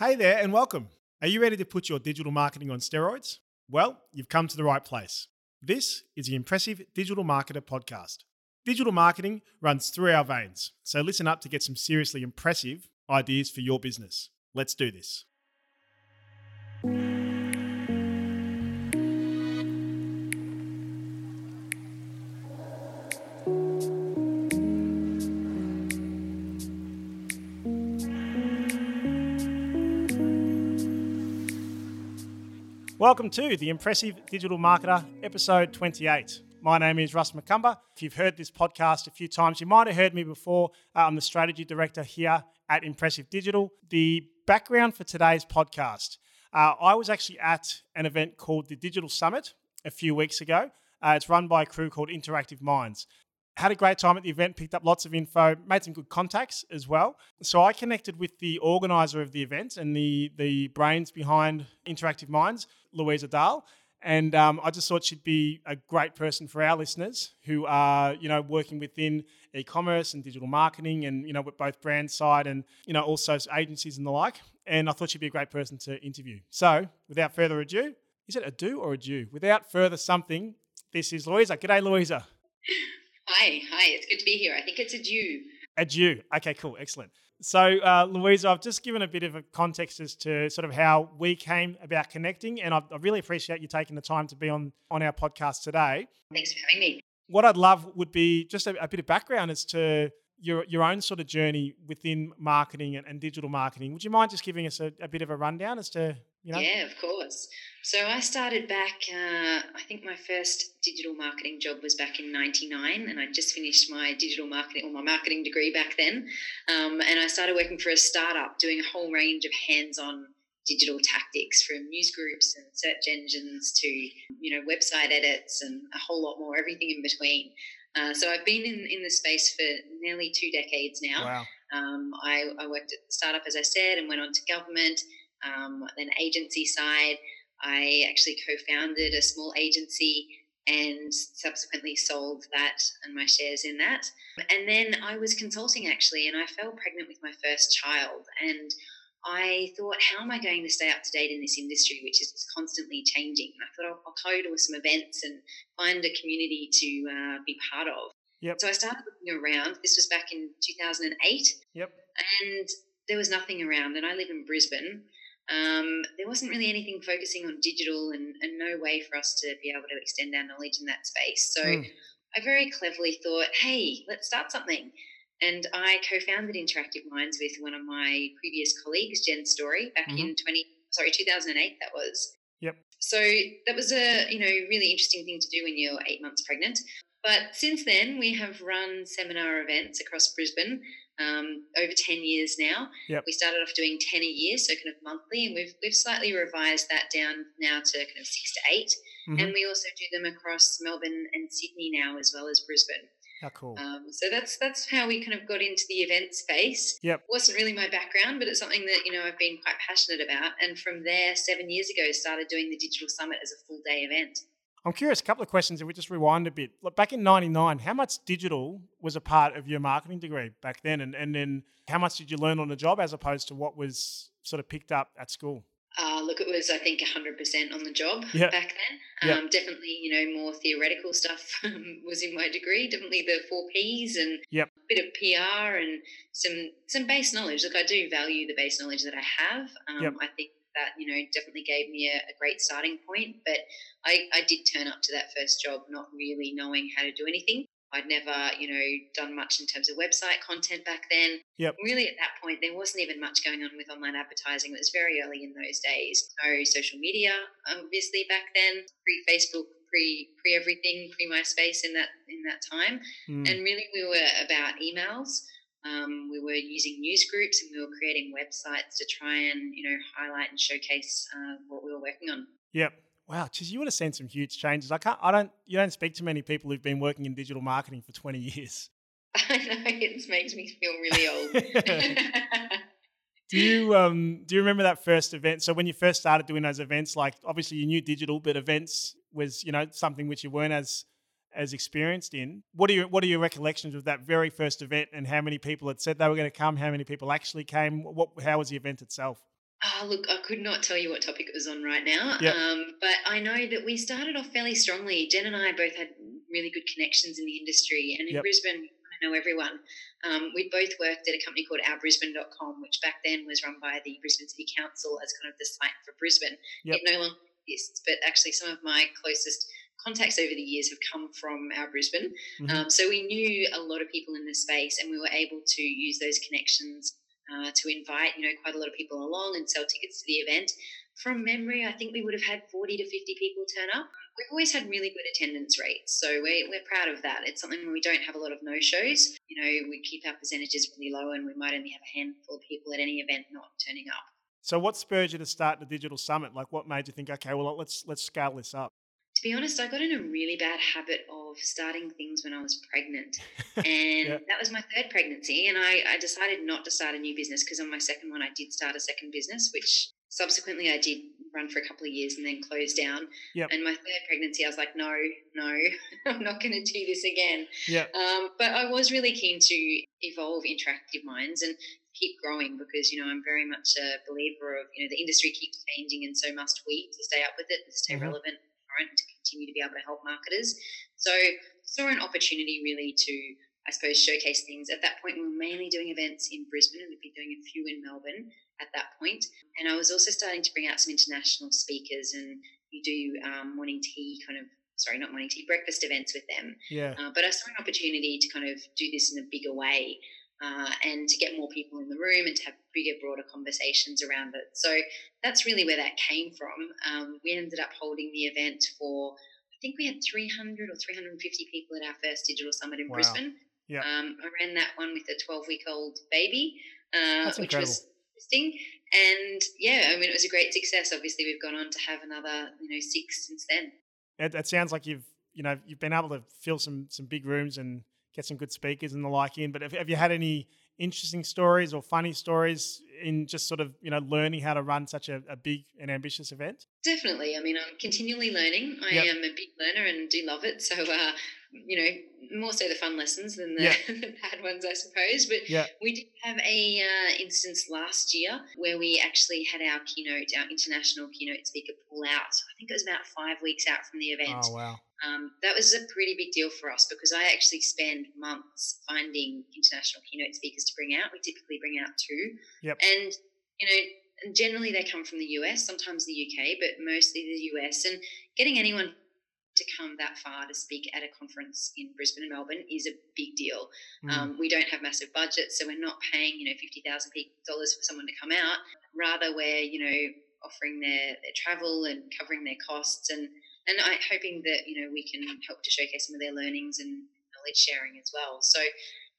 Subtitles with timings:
[0.00, 0.88] Hey there, and welcome.
[1.22, 3.38] Are you ready to put your digital marketing on steroids?
[3.70, 5.28] Well, you've come to the right place.
[5.62, 8.24] This is the Impressive Digital Marketer podcast.
[8.64, 13.52] Digital marketing runs through our veins, so listen up to get some seriously impressive ideas
[13.52, 14.30] for your business.
[14.52, 15.26] Let's do this.
[33.04, 36.40] Welcome to the Impressive Digital Marketer, episode 28.
[36.62, 37.76] My name is Russ McCumber.
[37.94, 40.70] If you've heard this podcast a few times, you might have heard me before.
[40.96, 43.70] Uh, I'm the strategy director here at Impressive Digital.
[43.90, 46.16] The background for today's podcast
[46.54, 49.52] uh, I was actually at an event called the Digital Summit
[49.84, 50.70] a few weeks ago.
[51.02, 53.06] Uh, it's run by a crew called Interactive Minds
[53.56, 56.08] had a great time at the event, picked up lots of info, made some good
[56.08, 57.16] contacts as well.
[57.42, 62.28] So I connected with the organizer of the event and the the brains behind Interactive
[62.28, 63.64] Minds, Louisa Dahl.
[64.02, 68.12] And um, I just thought she'd be a great person for our listeners who are,
[68.12, 72.46] you know, working within e-commerce and digital marketing, and you know, with both brand side
[72.46, 74.40] and you know, also agencies and the like.
[74.66, 76.40] And I thought she'd be a great person to interview.
[76.50, 77.94] So, without further ado,
[78.28, 79.26] is it a do or a do?
[79.32, 80.54] Without further something,
[80.92, 81.56] this is Louisa.
[81.56, 82.26] G'day, Louisa.
[83.36, 83.86] Hi, hi.
[83.88, 84.54] It's good to be here.
[84.56, 85.40] I think it's a Jew.
[85.76, 86.22] A Jew.
[86.36, 86.76] Okay, cool.
[86.78, 87.10] Excellent.
[87.42, 90.72] So, uh, Louisa, I've just given a bit of a context as to sort of
[90.72, 94.36] how we came about connecting, and I, I really appreciate you taking the time to
[94.36, 96.06] be on on our podcast today.
[96.32, 97.00] Thanks for having me.
[97.26, 100.84] What I'd love would be just a, a bit of background as to your your
[100.84, 103.92] own sort of journey within marketing and, and digital marketing.
[103.94, 106.52] Would you mind just giving us a, a, bit of a rundown as to you
[106.52, 106.60] know?
[106.60, 107.48] Yeah, of course.
[107.82, 108.94] So I started back.
[109.12, 113.54] Uh, I think my first digital marketing job was back in '99, and I just
[113.54, 116.28] finished my digital marketing or my marketing degree back then.
[116.68, 120.26] Um, and I started working for a startup, doing a whole range of hands-on
[120.66, 125.98] digital tactics from news groups and search engines to you know website edits and a
[125.98, 127.52] whole lot more everything in between
[127.96, 129.64] uh, so I've been in, in the space for
[130.00, 131.24] nearly two decades now.
[131.24, 131.44] Wow.
[131.72, 135.00] Um, I, I, worked at the startup, as I said, and went on to government,
[135.44, 137.16] um, then agency side.
[137.62, 140.28] I actually co-founded a small agency
[140.66, 144.06] and subsequently sold that and my shares in that.
[144.50, 148.24] And then I was consulting actually, and I fell pregnant with my first child.
[148.40, 148.70] And
[149.26, 152.20] I thought, how am I going to stay up to date in this industry, which
[152.20, 153.52] is constantly changing?
[153.54, 155.40] And I thought, I'll, I'll go to some events and
[155.76, 158.10] find a community to uh, be part of.
[158.42, 158.56] Yep.
[158.60, 159.78] So I started looking around.
[159.82, 161.48] This was back in 2008.
[161.74, 161.90] Yep.
[162.42, 162.68] And
[163.08, 163.96] there was nothing around.
[163.96, 165.04] And I live in Brisbane.
[165.50, 169.54] Um, there wasn't really anything focusing on digital and, and, no way for us to
[169.62, 171.52] be able to extend our knowledge in that space.
[171.54, 171.86] So mm.
[172.34, 174.90] I very cleverly thought, hey, let's start something.
[175.42, 180.28] And I co-founded Interactive Minds with one of my previous colleagues, Jen Story, back mm-hmm.
[180.28, 182.36] in 20 sorry 2008 that was.
[182.60, 182.76] Yep.
[183.00, 183.18] So
[183.66, 186.78] that was a you know really interesting thing to do when you're eight months pregnant.
[187.22, 190.80] But since then, we have run seminar events across Brisbane
[191.20, 192.88] um, over 10 years now.
[193.08, 193.24] Yep.
[193.26, 196.34] We started off doing 10 a year, so kind of monthly, and we've, we've slightly
[196.34, 199.40] revised that down now to kind of six to 8 mm-hmm.
[199.40, 203.08] And we also do them across Melbourne and Sydney now, as well as Brisbane.
[203.42, 203.76] How cool.
[203.78, 206.98] Um, so that's that's how we kind of got into the event space.
[207.02, 207.20] Yep.
[207.20, 210.24] It wasn't really my background, but it's something that, you know, I've been quite passionate
[210.24, 210.52] about.
[210.62, 214.08] And from there, seven years ago, started doing the Digital Summit as a full day
[214.08, 214.38] event.
[214.84, 216.72] I'm curious, a couple of questions if we just rewind a bit.
[216.82, 220.82] Look, back in 99, how much digital was a part of your marketing degree back
[220.82, 221.00] then?
[221.00, 223.76] And, and then how much did you learn on the job as opposed to what
[223.76, 225.64] was sort of picked up at school?
[225.96, 228.50] Uh, look, it was I think 100% on the job yep.
[228.50, 228.74] back
[229.22, 229.30] then.
[229.30, 229.50] Um, yep.
[229.52, 231.60] Definitely, you know, more theoretical stuff
[232.04, 232.88] was in my degree.
[232.88, 234.68] Definitely the four Ps and yep.
[234.76, 236.02] a bit of PR and
[236.32, 237.62] some some base knowledge.
[237.62, 239.68] Look, I do value the base knowledge that I have.
[239.88, 243.36] Um, I think that you know definitely gave me a, a, great starting point.
[243.46, 243.58] But
[244.04, 247.24] I, I did turn up to that first job not really knowing how to do
[247.26, 247.66] anything.
[247.94, 251.38] I'd never, you know, done much in terms of website content back then.
[251.58, 251.76] Yep.
[251.84, 254.74] Really, at that point, there wasn't even much going on with online advertising.
[254.74, 256.26] It was very early in those days.
[256.42, 257.30] No social media,
[257.70, 258.82] obviously, back then.
[258.82, 262.98] Pre Facebook, pre pre everything, pre MySpace in that in that time.
[263.30, 263.46] Mm.
[263.46, 265.46] And really, we were about emails.
[265.84, 269.88] Um, we were using news groups and we were creating websites to try and you
[269.88, 272.46] know highlight and showcase uh, what we were working on.
[272.72, 272.92] Yep.
[273.26, 274.92] Wow, geez, you would have seen some huge changes.
[274.92, 275.18] I can't.
[275.22, 275.50] I don't.
[275.66, 278.90] You don't speak to many people who've been working in digital marketing for twenty years.
[279.36, 281.52] I know it makes me feel really old.
[283.50, 285.62] do you um do you remember that first event?
[285.62, 289.16] So when you first started doing those events, like obviously you knew digital, but events
[289.32, 291.04] was you know something which you weren't as
[291.54, 292.62] as experienced in.
[292.74, 295.58] What are your what are your recollections of that very first event and how many
[295.58, 296.76] people had said they were going to come?
[296.76, 298.02] How many people actually came?
[298.02, 299.42] What how was the event itself?
[299.84, 302.38] Oh, look, I could not tell you what topic it was on right now.
[302.40, 302.54] Yep.
[302.54, 305.28] Um, but I know that we started off fairly strongly.
[305.30, 306.08] Jen and I both had
[306.50, 308.16] really good connections in the industry.
[308.18, 308.42] And in Yep.
[308.42, 309.80] Brisbane, I know everyone.
[310.24, 314.00] Um, we both worked at a company called ourbrisbane.com, which back then was run by
[314.04, 316.56] the Brisbane City Council as kind of the site for Brisbane.
[316.84, 316.96] Yep.
[316.96, 317.36] It no longer
[317.68, 319.68] exists, but actually, some of my closest
[320.04, 322.34] contacts over the years have come from our Brisbane.
[322.60, 322.70] Mhm.
[322.70, 325.62] Um, so we knew a lot of people in the space, and we were able
[325.64, 327.16] to use those connections
[327.52, 330.24] uh, to invite, you know, quite a lot of people along and sell tickets to
[330.26, 330.72] the event.
[331.22, 334.08] From memory, I think we would have had 40 to 50 people turn up.
[334.36, 337.42] We've always had really good attendance rates, so we're, we're proud of that.
[337.46, 339.36] It's something where we don't have a lot of no shows.
[339.46, 342.56] You know, we keep our percentages really low, and we might only have a handful
[342.56, 344.24] of people at any event not turning up.
[344.62, 346.54] So, what spurred you to start the digital summit?
[346.54, 348.92] Like, what made you think, okay, well, let's let's scale this up?
[349.44, 352.80] Be honest, I got in a really bad habit of starting things when I was
[352.90, 353.36] pregnant.
[353.76, 354.38] And Yeah.
[354.48, 355.68] that was my third pregnancy.
[355.68, 358.40] And I, I decided not to start a new business because on my second one,
[358.40, 361.18] I did start a second business, which subsequently I did
[361.54, 363.28] run for a couple of years and then closed down.
[363.54, 363.68] Yep.
[363.70, 365.12] And my third pregnancy, I was like, no,
[365.54, 365.68] no,
[366.26, 367.66] I'm not going to do this again.
[367.86, 369.76] Yeah, Um, but I was really keen to
[370.22, 371.76] evolve interactive minds and
[372.18, 375.50] keep growing because you know I'm very much a believer of you know the industry
[375.50, 378.22] keeps changing and so must we to stay up with it and stay Mhm.
[378.22, 378.54] relevant
[378.86, 380.74] current and continue to be able to help marketers.
[381.16, 381.30] So
[381.84, 383.34] saw an opportunity really to
[383.86, 384.88] I suppose showcase things.
[384.88, 387.68] At that point, we were mainly doing events in Brisbane and we'd been doing a
[387.68, 388.48] few in Melbourne
[388.80, 389.44] at that point.
[389.78, 392.56] And I was also starting to bring out some international speakers and
[392.94, 396.76] you do um, morning tea kind of sorry not morning tea breakfast events with them
[396.88, 399.74] yeah, uh, but I saw an opportunity to kind of do this in a bigger
[399.74, 400.18] way
[400.62, 404.22] uh, and to get more people in the room and to have bigger, broader conversations
[404.22, 404.64] around it.
[404.74, 404.94] So
[405.42, 406.78] that's really where that came from.
[407.10, 411.68] Um, we ended up holding the event for, I think we had 300 or 350
[411.70, 413.14] people at our first digital summit in Wow.
[413.16, 413.54] Brisbane.
[413.88, 414.00] Yeah.
[414.00, 416.80] Um, I ran that one with a 12 week old baby,
[417.12, 418.78] uh, which was interesting.
[419.12, 421.12] And yeah, I mean, it was a great success.
[421.14, 423.92] Obviously, we've gone on to have another, you know, six since then.
[424.38, 427.46] it, it sounds like you've you know you've been able to fill some some big
[427.46, 428.02] rooms and
[428.34, 429.70] get some good speakers and the like in.
[429.70, 430.66] But have, have you had any
[430.98, 435.06] interesting stories or funny stories in just sort of you know learning how to run
[435.06, 436.86] such a, a big and ambitious event?
[437.04, 437.56] Definitely.
[437.56, 438.98] I mean, I'm continually learning.
[439.04, 439.26] I Yep.
[439.26, 440.80] am a big learner and do love it.
[440.82, 441.32] So, uh,
[441.72, 445.46] you know, more so the fun lessons than the, the bad ones, I suppose.
[445.46, 445.86] But Yeah.
[446.00, 450.68] we did have a uh, instance last year where we actually had our keynote, our
[450.70, 452.52] international keynote speaker pull out.
[452.54, 454.64] I think it was about five weeks out from the event.
[454.64, 458.26] Oh wow, Um, that was a pretty big deal for us because I actually spend
[458.38, 461.32] months finding international keynote speakers to bring out.
[461.32, 462.54] We typically bring out two.
[462.82, 462.98] Yep.
[463.00, 463.32] And,
[463.80, 464.02] you know,
[464.44, 468.04] and generally they come from the US, sometimes the UK, but mostly the US.
[468.04, 468.20] And
[468.56, 469.14] getting anyone
[469.76, 473.14] to come that far to speak at a conference in Brisbane and Melbourne is a
[473.36, 473.88] big deal.
[474.24, 474.30] Mm.
[474.30, 477.32] Um, we don't have massive budgets, so we're not paying, you know, fifty thousand
[477.66, 478.78] dollars for someone to come out.
[479.18, 480.32] Rather, we're, you know,
[480.64, 483.48] offering their, their travel and covering their costs, and
[483.88, 486.98] and I hoping that you know we can help to showcase some of their learnings
[486.98, 488.58] and knowledge sharing as well.
[488.60, 488.80] So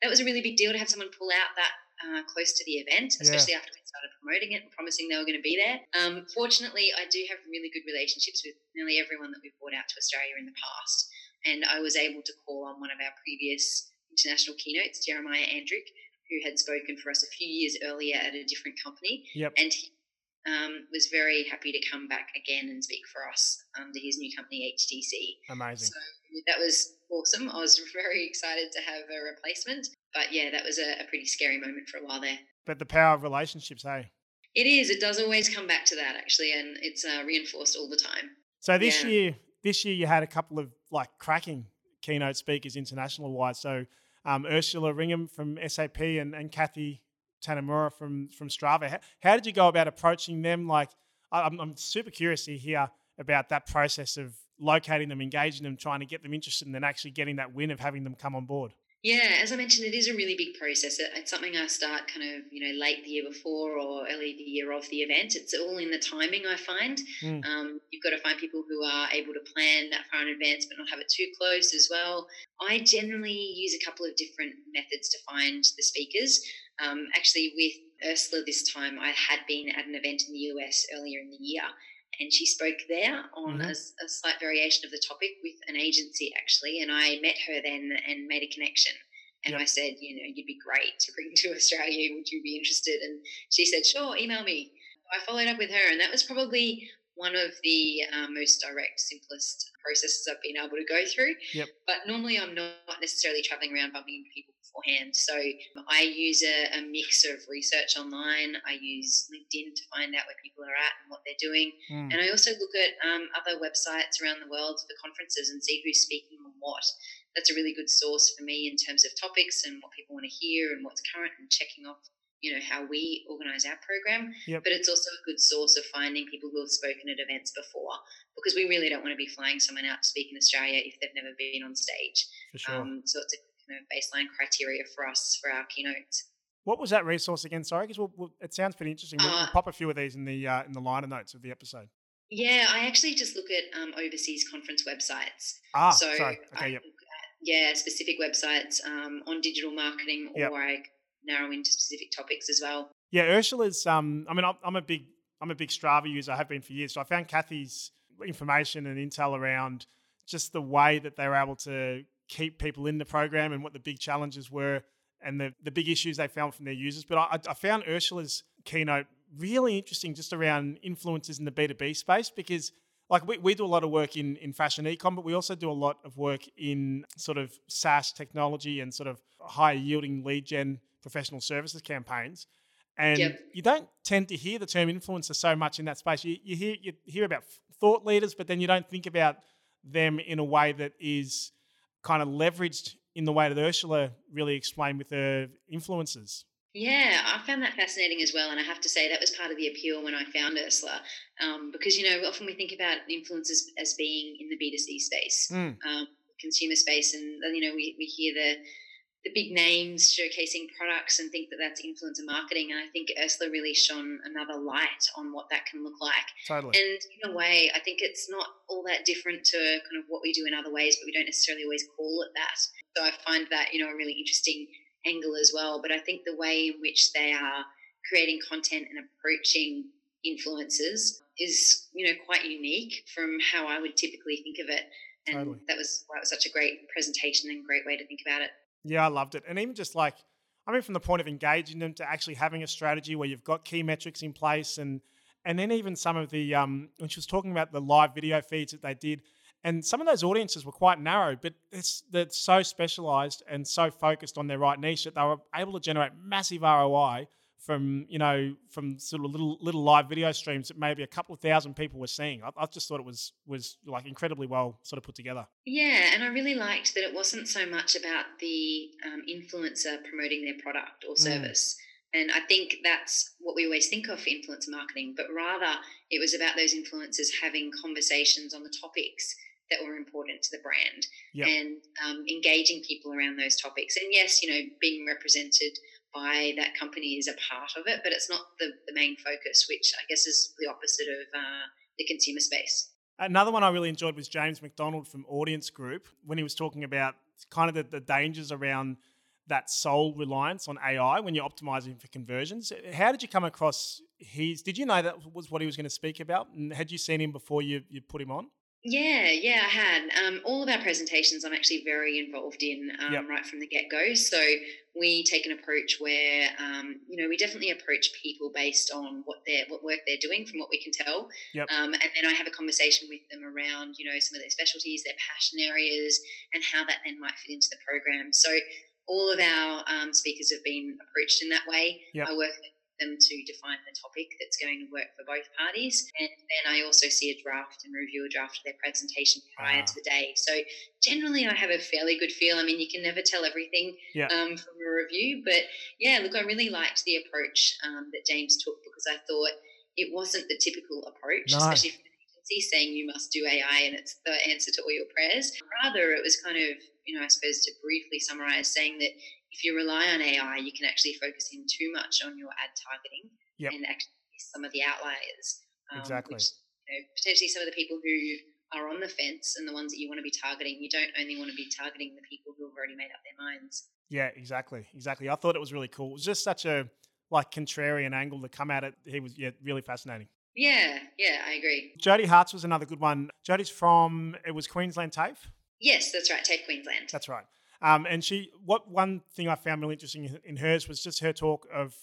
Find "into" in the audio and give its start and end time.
104.23-104.29, 151.51-151.71, 327.55-327.67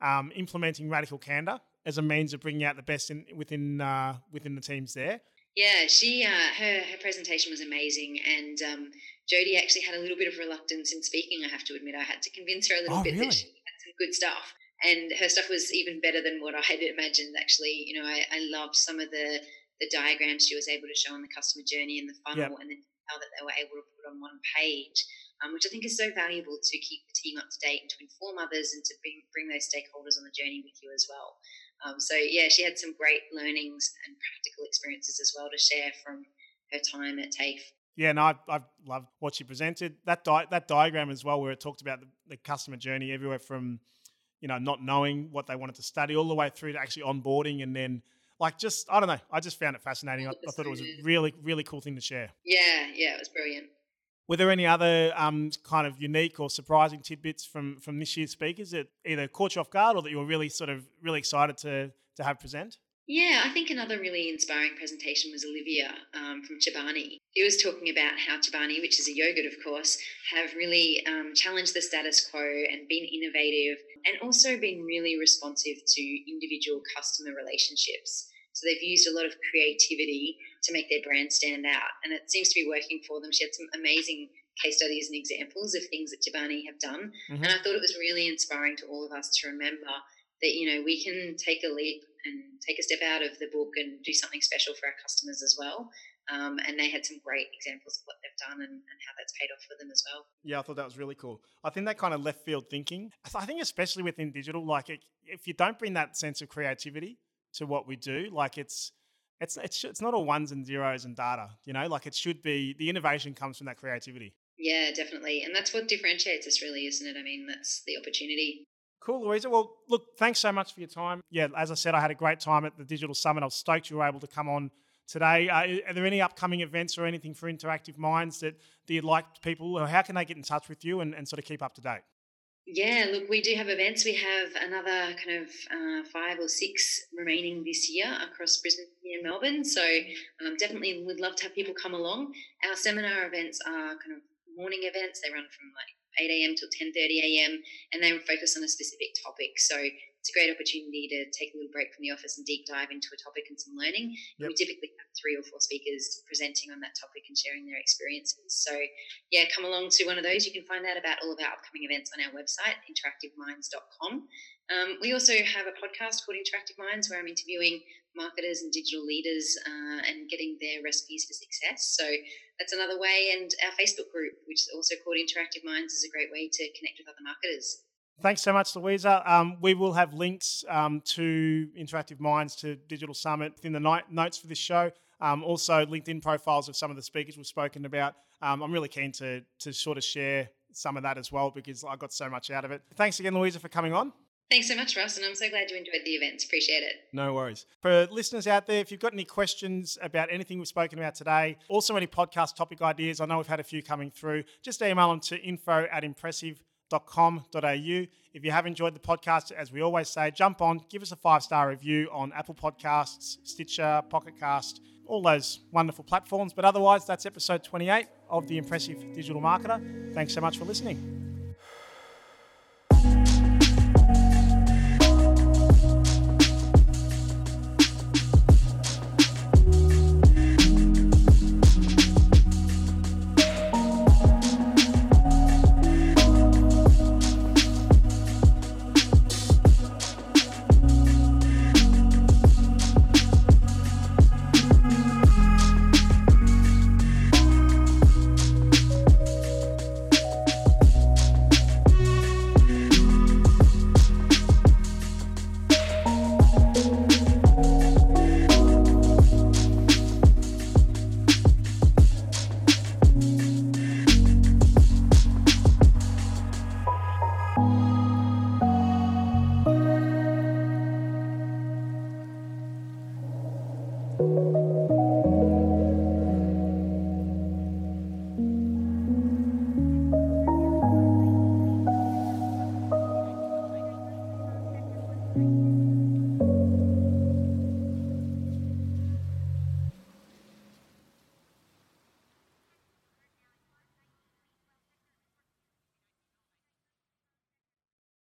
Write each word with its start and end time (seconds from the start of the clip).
um, 0.00 0.32
implementing 0.34 0.88
radical 0.88 1.18
candor 1.18 1.58
as 1.86 1.98
a 1.98 2.02
means 2.02 2.32
of 2.34 2.40
bringing 2.40 2.64
out 2.64 2.76
the 2.76 2.82
best 2.82 3.10
in, 3.10 3.24
within 3.34 3.80
uh, 3.80 4.16
within 4.32 4.54
the 4.54 4.60
teams 4.60 4.94
there. 4.94 5.20
Yeah, 5.56 5.86
she 5.88 6.24
uh, 6.24 6.54
her 6.58 6.80
her 6.92 6.98
presentation 7.00 7.50
was 7.50 7.60
amazing, 7.60 8.18
and 8.38 8.58
um, 8.72 8.90
Jody 9.28 9.56
actually 9.56 9.82
had 9.82 9.96
a 9.96 10.00
little 10.00 10.16
bit 10.16 10.32
of 10.32 10.38
reluctance 10.38 10.92
in 10.92 11.02
speaking. 11.02 11.40
I 11.44 11.48
have 11.48 11.64
to 11.64 11.74
admit, 11.74 11.94
I 11.98 12.02
had 12.04 12.22
to 12.22 12.30
convince 12.30 12.68
her 12.68 12.76
a 12.76 12.82
little 12.82 12.98
Oh, 12.98 13.02
bit 13.02 13.14
really? 13.14 13.26
that 13.26 13.34
she 13.34 13.46
had 13.46 13.78
some 13.84 13.94
good 13.98 14.14
stuff, 14.14 14.54
and 14.84 15.12
her 15.18 15.28
stuff 15.28 15.48
was 15.50 15.72
even 15.74 16.00
better 16.00 16.22
than 16.22 16.40
what 16.40 16.54
I 16.60 16.60
had 16.60 16.80
imagined. 16.80 17.34
Actually, 17.38 17.84
you 17.86 18.00
know, 18.00 18.06
I, 18.06 18.22
I 18.30 18.38
loved 18.52 18.76
some 18.76 19.00
of 19.00 19.10
the 19.10 19.40
the 19.80 19.90
diagrams 19.92 20.46
she 20.46 20.56
was 20.56 20.68
able 20.68 20.88
to 20.88 20.94
show 20.94 21.14
on 21.14 21.22
the 21.22 21.28
customer 21.34 21.64
journey 21.66 21.98
and 21.98 22.08
the 22.08 22.18
funnel, 22.26 22.58
and 22.58 22.70
then 22.70 22.82
that 23.16 23.32
they 23.32 23.44
were 23.44 23.56
able 23.56 23.80
to 23.80 23.86
put 23.96 24.04
on 24.04 24.20
one 24.20 24.36
page, 24.52 25.00
um, 25.40 25.56
which 25.56 25.64
I 25.64 25.72
think 25.72 25.88
is 25.88 25.96
so 25.96 26.12
valuable 26.12 26.60
to 26.60 26.76
keep 26.84 27.00
the 27.08 27.16
team 27.16 27.40
up 27.40 27.48
to 27.48 27.58
date 27.64 27.88
and 27.88 27.90
to 27.96 28.04
inform 28.04 28.36
others 28.36 28.76
and 28.76 28.84
to 28.84 28.94
bring 29.00 29.24
bring 29.32 29.48
those 29.48 29.64
stakeholders 29.64 30.20
on 30.20 30.28
the 30.28 30.34
journey 30.36 30.60
with 30.60 30.76
you 30.84 30.92
as 30.92 31.08
well. 31.08 31.40
Um, 31.86 31.96
so 31.96 32.14
yeah, 32.18 32.52
she 32.52 32.60
had 32.64 32.76
some 32.76 32.92
great 32.98 33.24
learnings 33.32 33.88
and 34.04 34.12
practical 34.20 34.68
experiences 34.68 35.16
as 35.22 35.32
well 35.32 35.48
to 35.48 35.56
share 35.56 35.92
from 36.04 36.28
her 36.72 36.80
time 36.84 37.18
at 37.18 37.32
TAFE. 37.32 37.64
Yeah, 37.96 38.12
no, 38.12 38.22
I, 38.22 38.34
I 38.48 38.60
loved 38.86 39.08
what 39.18 39.34
she 39.34 39.44
presented. 39.44 39.96
That 40.06 40.22
di- 40.22 40.46
that 40.50 40.68
diagram 40.68 41.10
as 41.10 41.24
well, 41.24 41.40
where 41.40 41.52
it 41.52 41.60
talked 41.60 41.80
about 41.80 42.00
the, 42.00 42.06
the 42.28 42.36
customer 42.36 42.76
journey 42.76 43.12
everywhere 43.12 43.40
from, 43.40 43.80
you 44.40 44.48
know, 44.48 44.58
not 44.58 44.82
knowing 44.82 45.30
what 45.32 45.46
they 45.46 45.56
wanted 45.56 45.76
to 45.76 45.82
study 45.82 46.14
all 46.14 46.28
the 46.28 46.34
way 46.34 46.50
through 46.54 46.72
to 46.72 46.78
actually 46.78 47.02
onboarding 47.02 47.62
and 47.62 47.74
then 47.74 48.02
like 48.40 48.58
just 48.58 48.88
I 48.90 49.00
don't 49.00 49.08
know. 49.08 49.18
I 49.30 49.40
just 49.40 49.58
found 49.58 49.76
it 49.76 49.82
fascinating. 49.82 50.26
I, 50.26 50.30
I 50.30 50.50
thought 50.50 50.66
it 50.66 50.70
was 50.70 50.80
a 50.80 51.02
really 51.02 51.34
really 51.42 51.64
cool 51.64 51.80
thing 51.80 51.94
to 51.96 52.00
share. 52.00 52.30
Yeah, 52.44 52.86
yeah, 52.94 53.14
it 53.14 53.18
was 53.18 53.28
brilliant. 53.28 53.66
Were 54.28 54.36
there 54.36 54.50
any 54.50 54.66
other 54.66 55.12
um, 55.16 55.50
kind 55.64 55.86
of 55.86 56.00
unique 56.00 56.38
or 56.38 56.50
surprising 56.50 57.00
tidbits 57.00 57.44
from 57.46 57.78
from 57.80 57.98
this 57.98 58.16
year's 58.16 58.30
speakers 58.30 58.70
that 58.72 58.88
either 59.04 59.26
caught 59.26 59.54
you 59.54 59.60
off 59.60 59.70
guard 59.70 59.96
or 59.96 60.02
that 60.02 60.10
you 60.10 60.18
were 60.18 60.26
really 60.26 60.48
sort 60.48 60.70
of 60.70 60.84
really 61.02 61.18
excited 61.18 61.56
to 61.58 61.92
to 62.16 62.24
have 62.24 62.38
present? 62.38 62.78
Yeah, 63.08 63.40
I 63.42 63.48
think 63.54 63.70
another 63.70 63.98
really 63.98 64.28
inspiring 64.28 64.76
presentation 64.76 65.32
was 65.32 65.42
Olivia 65.42 65.88
um, 66.12 66.42
from 66.44 66.60
Chobani. 66.60 67.16
She 67.34 67.42
was 67.42 67.56
talking 67.56 67.88
about 67.88 68.20
how 68.20 68.36
Chobani, 68.36 68.82
which 68.82 69.00
is 69.00 69.08
a 69.08 69.16
yogurt, 69.16 69.46
of 69.46 69.56
course, 69.64 69.96
have 70.36 70.52
really 70.52 71.00
um, 71.06 71.32
challenged 71.34 71.72
the 71.72 71.80
status 71.80 72.28
quo 72.28 72.44
and 72.44 72.86
been 72.86 73.08
innovative 73.08 73.78
and 74.04 74.20
also 74.20 74.60
been 74.60 74.84
really 74.84 75.18
responsive 75.18 75.78
to 75.96 76.02
individual 76.28 76.82
customer 76.94 77.32
relationships. 77.32 78.28
So 78.52 78.68
they've 78.68 78.82
used 78.82 79.08
a 79.08 79.16
lot 79.16 79.24
of 79.24 79.32
creativity 79.50 80.36
to 80.64 80.72
make 80.74 80.90
their 80.90 81.00
brand 81.00 81.32
stand 81.32 81.64
out, 81.64 81.88
and 82.04 82.12
it 82.12 82.30
seems 82.30 82.50
to 82.50 82.60
be 82.60 82.68
working 82.68 83.00
for 83.08 83.22
them. 83.22 83.32
She 83.32 83.44
had 83.44 83.54
some 83.54 83.72
amazing 83.72 84.28
case 84.62 84.76
studies 84.76 85.08
and 85.08 85.16
examples 85.16 85.74
of 85.74 85.80
things 85.88 86.10
that 86.10 86.20
Chobani 86.20 86.66
have 86.66 86.78
done, 86.78 87.12
Mhm. 87.30 87.40
and 87.40 87.46
I 87.46 87.56
thought 87.62 87.76
it 87.78 87.80
was 87.80 87.96
really 87.96 88.26
inspiring 88.26 88.76
to 88.78 88.86
all 88.86 89.06
of 89.06 89.16
us 89.16 89.30
to 89.40 89.48
remember 89.48 89.88
that 90.42 90.52
you 90.52 90.68
know 90.68 90.82
we 90.82 91.02
can 91.02 91.36
take 91.36 91.64
a 91.64 91.68
leap 91.72 92.02
and 92.24 92.60
take 92.66 92.78
a 92.78 92.82
step 92.82 93.00
out 93.02 93.22
of 93.22 93.38
the 93.38 93.48
book 93.52 93.74
and 93.76 94.02
do 94.02 94.12
something 94.12 94.40
special 94.40 94.74
for 94.74 94.86
our 94.86 94.94
customers 95.02 95.42
as 95.42 95.56
well. 95.58 95.90
Um, 96.30 96.58
and 96.66 96.78
they 96.78 96.90
had 96.90 97.06
some 97.06 97.18
great 97.24 97.46
examples 97.54 97.98
of 97.98 98.02
what 98.04 98.16
they've 98.22 98.48
done 98.48 98.60
and, 98.60 98.72
and 98.72 98.98
how 99.06 99.12
that's 99.16 99.32
paid 99.40 99.48
off 99.52 99.64
for 99.64 99.76
them 99.82 99.90
as 99.90 100.02
well. 100.12 100.26
Yeah, 100.44 100.58
I 100.58 100.62
thought 100.62 100.76
that 100.76 100.84
was 100.84 100.98
really 100.98 101.14
cool. 101.14 101.40
I 101.64 101.70
think 101.70 101.86
that 101.86 101.96
kind 101.96 102.12
of 102.12 102.22
left 102.22 102.44
field 102.44 102.64
thinking. 102.70 103.10
I 103.34 103.46
think 103.46 103.62
especially 103.62 104.02
within 104.02 104.30
digital, 104.30 104.66
like 104.66 104.90
it, 104.90 105.00
if 105.24 105.46
you 105.46 105.54
don't 105.54 105.78
bring 105.78 105.94
that 105.94 106.16
sense 106.16 106.42
of 106.42 106.48
creativity 106.48 107.18
to 107.54 107.66
what 107.66 107.88
we 107.88 107.96
do, 107.96 108.28
like 108.32 108.58
it's 108.58 108.92
it's 109.40 109.56
it's 109.56 109.84
it's 109.84 110.02
not 110.02 110.14
all 110.14 110.24
ones 110.24 110.52
and 110.52 110.66
zeros 110.66 111.04
and 111.04 111.16
data. 111.16 111.48
You 111.64 111.72
know, 111.72 111.86
like 111.86 112.06
it 112.06 112.14
should 112.14 112.42
be. 112.42 112.74
The 112.78 112.90
innovation 112.90 113.34
comes 113.34 113.56
from 113.56 113.66
that 113.66 113.78
creativity. 113.78 114.34
Yeah, 114.58 114.90
definitely. 114.94 115.42
And 115.44 115.54
that's 115.54 115.72
what 115.72 115.86
differentiates 115.88 116.46
us, 116.46 116.60
really, 116.60 116.86
isn't 116.86 117.06
it? 117.06 117.16
I 117.18 117.22
mean, 117.22 117.46
that's 117.46 117.82
the 117.86 117.96
opportunity. 117.96 118.66
Cool, 119.00 119.26
Louisa. 119.26 119.48
Well, 119.48 119.76
look, 119.88 120.18
thanks 120.18 120.38
so 120.38 120.52
much 120.52 120.74
for 120.74 120.80
your 120.80 120.88
time. 120.88 121.20
Yeah, 121.30 121.48
as 121.56 121.70
I 121.70 121.74
said, 121.74 121.94
I 121.94 122.00
had 122.00 122.10
a 122.10 122.14
great 122.14 122.40
time 122.40 122.64
at 122.64 122.76
the 122.76 122.84
Digital 122.84 123.14
Summit. 123.14 123.42
I 123.42 123.46
was 123.46 123.54
stoked 123.54 123.90
you 123.90 123.98
were 123.98 124.06
able 124.06 124.20
to 124.20 124.26
come 124.26 124.48
on 124.48 124.70
today. 125.06 125.48
Uh, 125.48 125.88
are 125.88 125.94
there 125.94 126.06
any 126.06 126.20
upcoming 126.20 126.60
events 126.60 126.98
or 126.98 127.06
anything 127.06 127.34
for 127.34 127.50
Interactive 127.50 127.96
Minds 127.96 128.40
that, 128.40 128.54
that 128.86 128.94
you'd 128.94 129.04
like 129.04 129.24
people, 129.42 129.78
or 129.78 129.86
how 129.86 130.02
can 130.02 130.14
they 130.14 130.24
get 130.24 130.36
in 130.36 130.42
touch 130.42 130.68
with 130.68 130.84
you 130.84 131.00
and, 131.00 131.14
and 131.14 131.26
sort 131.26 131.38
of 131.38 131.44
keep 131.44 131.62
up 131.62 131.74
to 131.74 131.80
date? 131.80 132.02
Yeah, 132.70 133.06
look, 133.10 133.30
we 133.30 133.40
do 133.40 133.54
have 133.54 133.70
events. 133.70 134.04
We 134.04 134.14
have 134.14 134.48
another 134.60 135.16
kind 135.16 135.42
of 135.42 135.48
uh, 135.72 136.06
five 136.12 136.38
or 136.38 136.48
six 136.48 137.00
remaining 137.16 137.64
this 137.64 137.88
year 137.88 138.14
across 138.30 138.58
Brisbane 138.58 138.84
and 139.04 139.22
Melbourne. 139.22 139.64
So 139.64 139.80
um, 140.44 140.54
definitely 140.58 141.02
would 141.06 141.18
love 141.18 141.34
to 141.36 141.44
have 141.44 141.54
people 141.54 141.72
come 141.72 141.94
along. 141.94 142.34
Our 142.68 142.76
seminar 142.76 143.26
events 143.26 143.58
are 143.66 143.96
kind 143.96 144.12
of 144.12 144.20
morning 144.54 144.80
events. 144.82 145.22
They 145.22 145.32
run 145.32 145.46
from 145.48 145.72
like 145.72 145.96
8 146.20 146.30
a.m. 146.30 146.54
till 146.54 146.68
10:30 146.68 146.94
a.m. 147.22 147.62
and 147.92 148.02
they 148.02 148.12
focus 148.18 148.56
on 148.56 148.64
a 148.64 148.68
specific 148.68 149.14
topic. 149.22 149.58
So 149.58 149.78
it's 149.78 150.30
a 150.30 150.36
great 150.36 150.50
opportunity 150.50 151.06
to 151.08 151.30
take 151.30 151.54
a 151.54 151.56
little 151.56 151.70
break 151.70 151.94
from 151.94 152.02
the 152.02 152.10
office 152.10 152.36
and 152.36 152.44
deep 152.44 152.66
dive 152.66 152.90
into 152.90 153.08
a 153.14 153.18
topic 153.22 153.46
and 153.48 153.56
some 153.56 153.78
learning. 153.78 154.12
Yep. 154.42 154.50
We 154.50 154.54
typically 154.58 154.90
have 154.98 155.10
three 155.14 155.38
or 155.38 155.44
four 155.46 155.62
speakers 155.62 156.20
presenting 156.26 156.74
on 156.74 156.82
that 156.82 156.98
topic 156.98 157.24
and 157.30 157.38
sharing 157.38 157.64
their 157.64 157.78
experiences. 157.78 158.50
So 158.50 158.74
yeah, 159.30 159.46
come 159.54 159.64
along 159.64 159.94
to 159.96 160.04
one 160.10 160.18
of 160.18 160.26
those. 160.26 160.44
You 160.44 160.52
can 160.52 160.66
find 160.66 160.84
out 160.84 160.98
about 160.98 161.22
all 161.22 161.32
of 161.32 161.38
our 161.38 161.54
upcoming 161.54 161.86
events 161.86 162.10
on 162.10 162.20
our 162.20 162.34
website, 162.34 162.76
interactiveminds.com. 162.90 164.26
Um, 164.68 164.98
we 165.00 165.12
also 165.12 165.32
have 165.32 165.66
a 165.66 165.72
podcast 165.72 166.24
called 166.24 166.36
Interactive 166.36 166.76
Minds 166.78 167.08
where 167.08 167.18
I'm 167.18 167.26
interviewing 167.26 167.80
marketers 168.14 168.62
and 168.62 168.72
digital 168.72 169.04
leaders 169.04 169.56
uh, 169.66 170.00
and 170.08 170.28
getting 170.28 170.58
their 170.60 170.82
recipes 170.84 171.24
for 171.24 171.32
success. 171.32 171.96
So 171.96 172.04
that's 172.58 172.72
another 172.72 172.98
way. 172.98 173.32
And 173.38 173.50
our 173.64 173.72
Facebook 173.72 174.12
group, 174.12 174.32
which 174.46 174.60
is 174.60 174.70
also 174.74 174.94
called 175.04 175.16
Interactive 175.16 175.64
Minds, 175.64 175.94
is 175.94 176.04
a 176.04 176.10
great 176.10 176.28
way 176.32 176.50
to 176.52 176.64
connect 176.78 176.98
with 176.98 177.08
other 177.08 177.24
marketers. 177.24 177.82
Thanks 178.20 178.42
so 178.42 178.52
much, 178.52 178.74
Louisa. 178.74 179.22
Um, 179.24 179.58
we 179.60 179.74
will 179.74 179.92
have 179.92 180.12
links 180.12 180.64
um, 180.68 181.00
to 181.06 181.68
Interactive 181.78 182.18
Minds 182.18 182.56
to 182.56 182.74
Digital 182.74 183.14
Summit 183.14 183.52
in 183.62 183.72
the 183.72 183.80
ni- 183.80 184.02
notes 184.10 184.38
for 184.38 184.48
this 184.48 184.58
show. 184.58 184.90
Um, 185.20 185.44
also, 185.44 185.86
LinkedIn 185.86 186.22
profiles 186.22 186.68
of 186.68 186.76
some 186.76 186.90
of 186.90 186.96
the 186.96 187.02
speakers 187.02 187.36
we've 187.36 187.46
spoken 187.46 187.84
about. 187.84 188.14
Um, 188.42 188.62
I'm 188.62 188.72
really 188.72 188.88
keen 188.88 189.12
to 189.12 189.42
to 189.60 189.72
sort 189.72 189.98
of 189.98 190.04
share 190.04 190.48
some 190.72 190.96
of 190.96 191.02
that 191.04 191.16
as 191.18 191.32
well 191.32 191.50
because 191.50 191.84
I 191.84 191.96
got 191.96 192.12
so 192.12 192.28
much 192.28 192.50
out 192.50 192.64
of 192.64 192.70
it. 192.70 192.82
Thanks 192.94 193.18
again, 193.20 193.34
Louisa, 193.34 193.58
for 193.58 193.68
coming 193.68 193.92
on. 193.92 194.12
Thanks 194.50 194.66
so 194.66 194.76
much, 194.76 194.96
Russ, 194.96 195.18
and 195.18 195.26
I'm 195.26 195.34
so 195.34 195.50
glad 195.50 195.70
you 195.70 195.76
enjoyed 195.76 196.00
the 196.06 196.12
events. 196.12 196.44
Appreciate 196.44 196.82
it. 196.82 196.94
No 197.12 197.34
worries. 197.34 197.66
For 197.82 198.06
listeners 198.10 198.46
out 198.46 198.66
there, 198.66 198.80
if 198.80 198.90
you've 198.90 199.00
got 199.00 199.12
any 199.12 199.24
questions 199.24 199.98
about 200.00 200.28
anything 200.32 200.58
we've 200.58 200.66
spoken 200.66 200.98
about 200.98 201.14
today, 201.14 201.58
also 201.68 201.96
any 201.96 202.06
podcast 202.06 202.56
topic 202.56 202.80
ideas, 202.80 203.20
I 203.20 203.26
know 203.26 203.36
we've 203.36 203.46
had 203.46 203.60
a 203.60 203.64
few 203.64 203.82
coming 203.82 204.10
through, 204.10 204.44
just 204.62 204.80
email 204.80 205.10
them 205.10 205.20
to 205.20 205.38
info 205.38 205.86
at 205.92 206.02
impressive.com.au. 206.02 208.06
If 208.34 208.44
you 208.44 208.50
have 208.50 208.66
enjoyed 208.66 208.94
the 208.94 209.00
podcast, 209.00 209.52
as 209.52 209.70
we 209.70 209.82
always 209.82 210.08
say, 210.08 210.30
jump 210.30 210.62
on, 210.62 210.80
give 210.88 211.02
us 211.02 211.12
a 211.12 211.16
five 211.16 211.42
star 211.42 211.68
review 211.68 212.08
on 212.10 212.32
Apple 212.32 212.54
Podcasts, 212.54 213.36
Stitcher, 213.44 214.02
Pocket 214.08 214.38
Cast, 214.40 214.80
all 215.06 215.20
those 215.20 215.60
wonderful 215.72 216.04
platforms. 216.04 216.54
But 216.54 216.64
otherwise, 216.64 217.04
that's 217.04 217.26
episode 217.26 217.64
28 217.64 218.06
of 218.30 218.48
The 218.48 218.56
Impressive 218.56 219.12
Digital 219.12 219.42
Marketer. 219.42 220.14
Thanks 220.14 220.32
so 220.32 220.40
much 220.40 220.56
for 220.56 220.64
listening. 220.64 221.27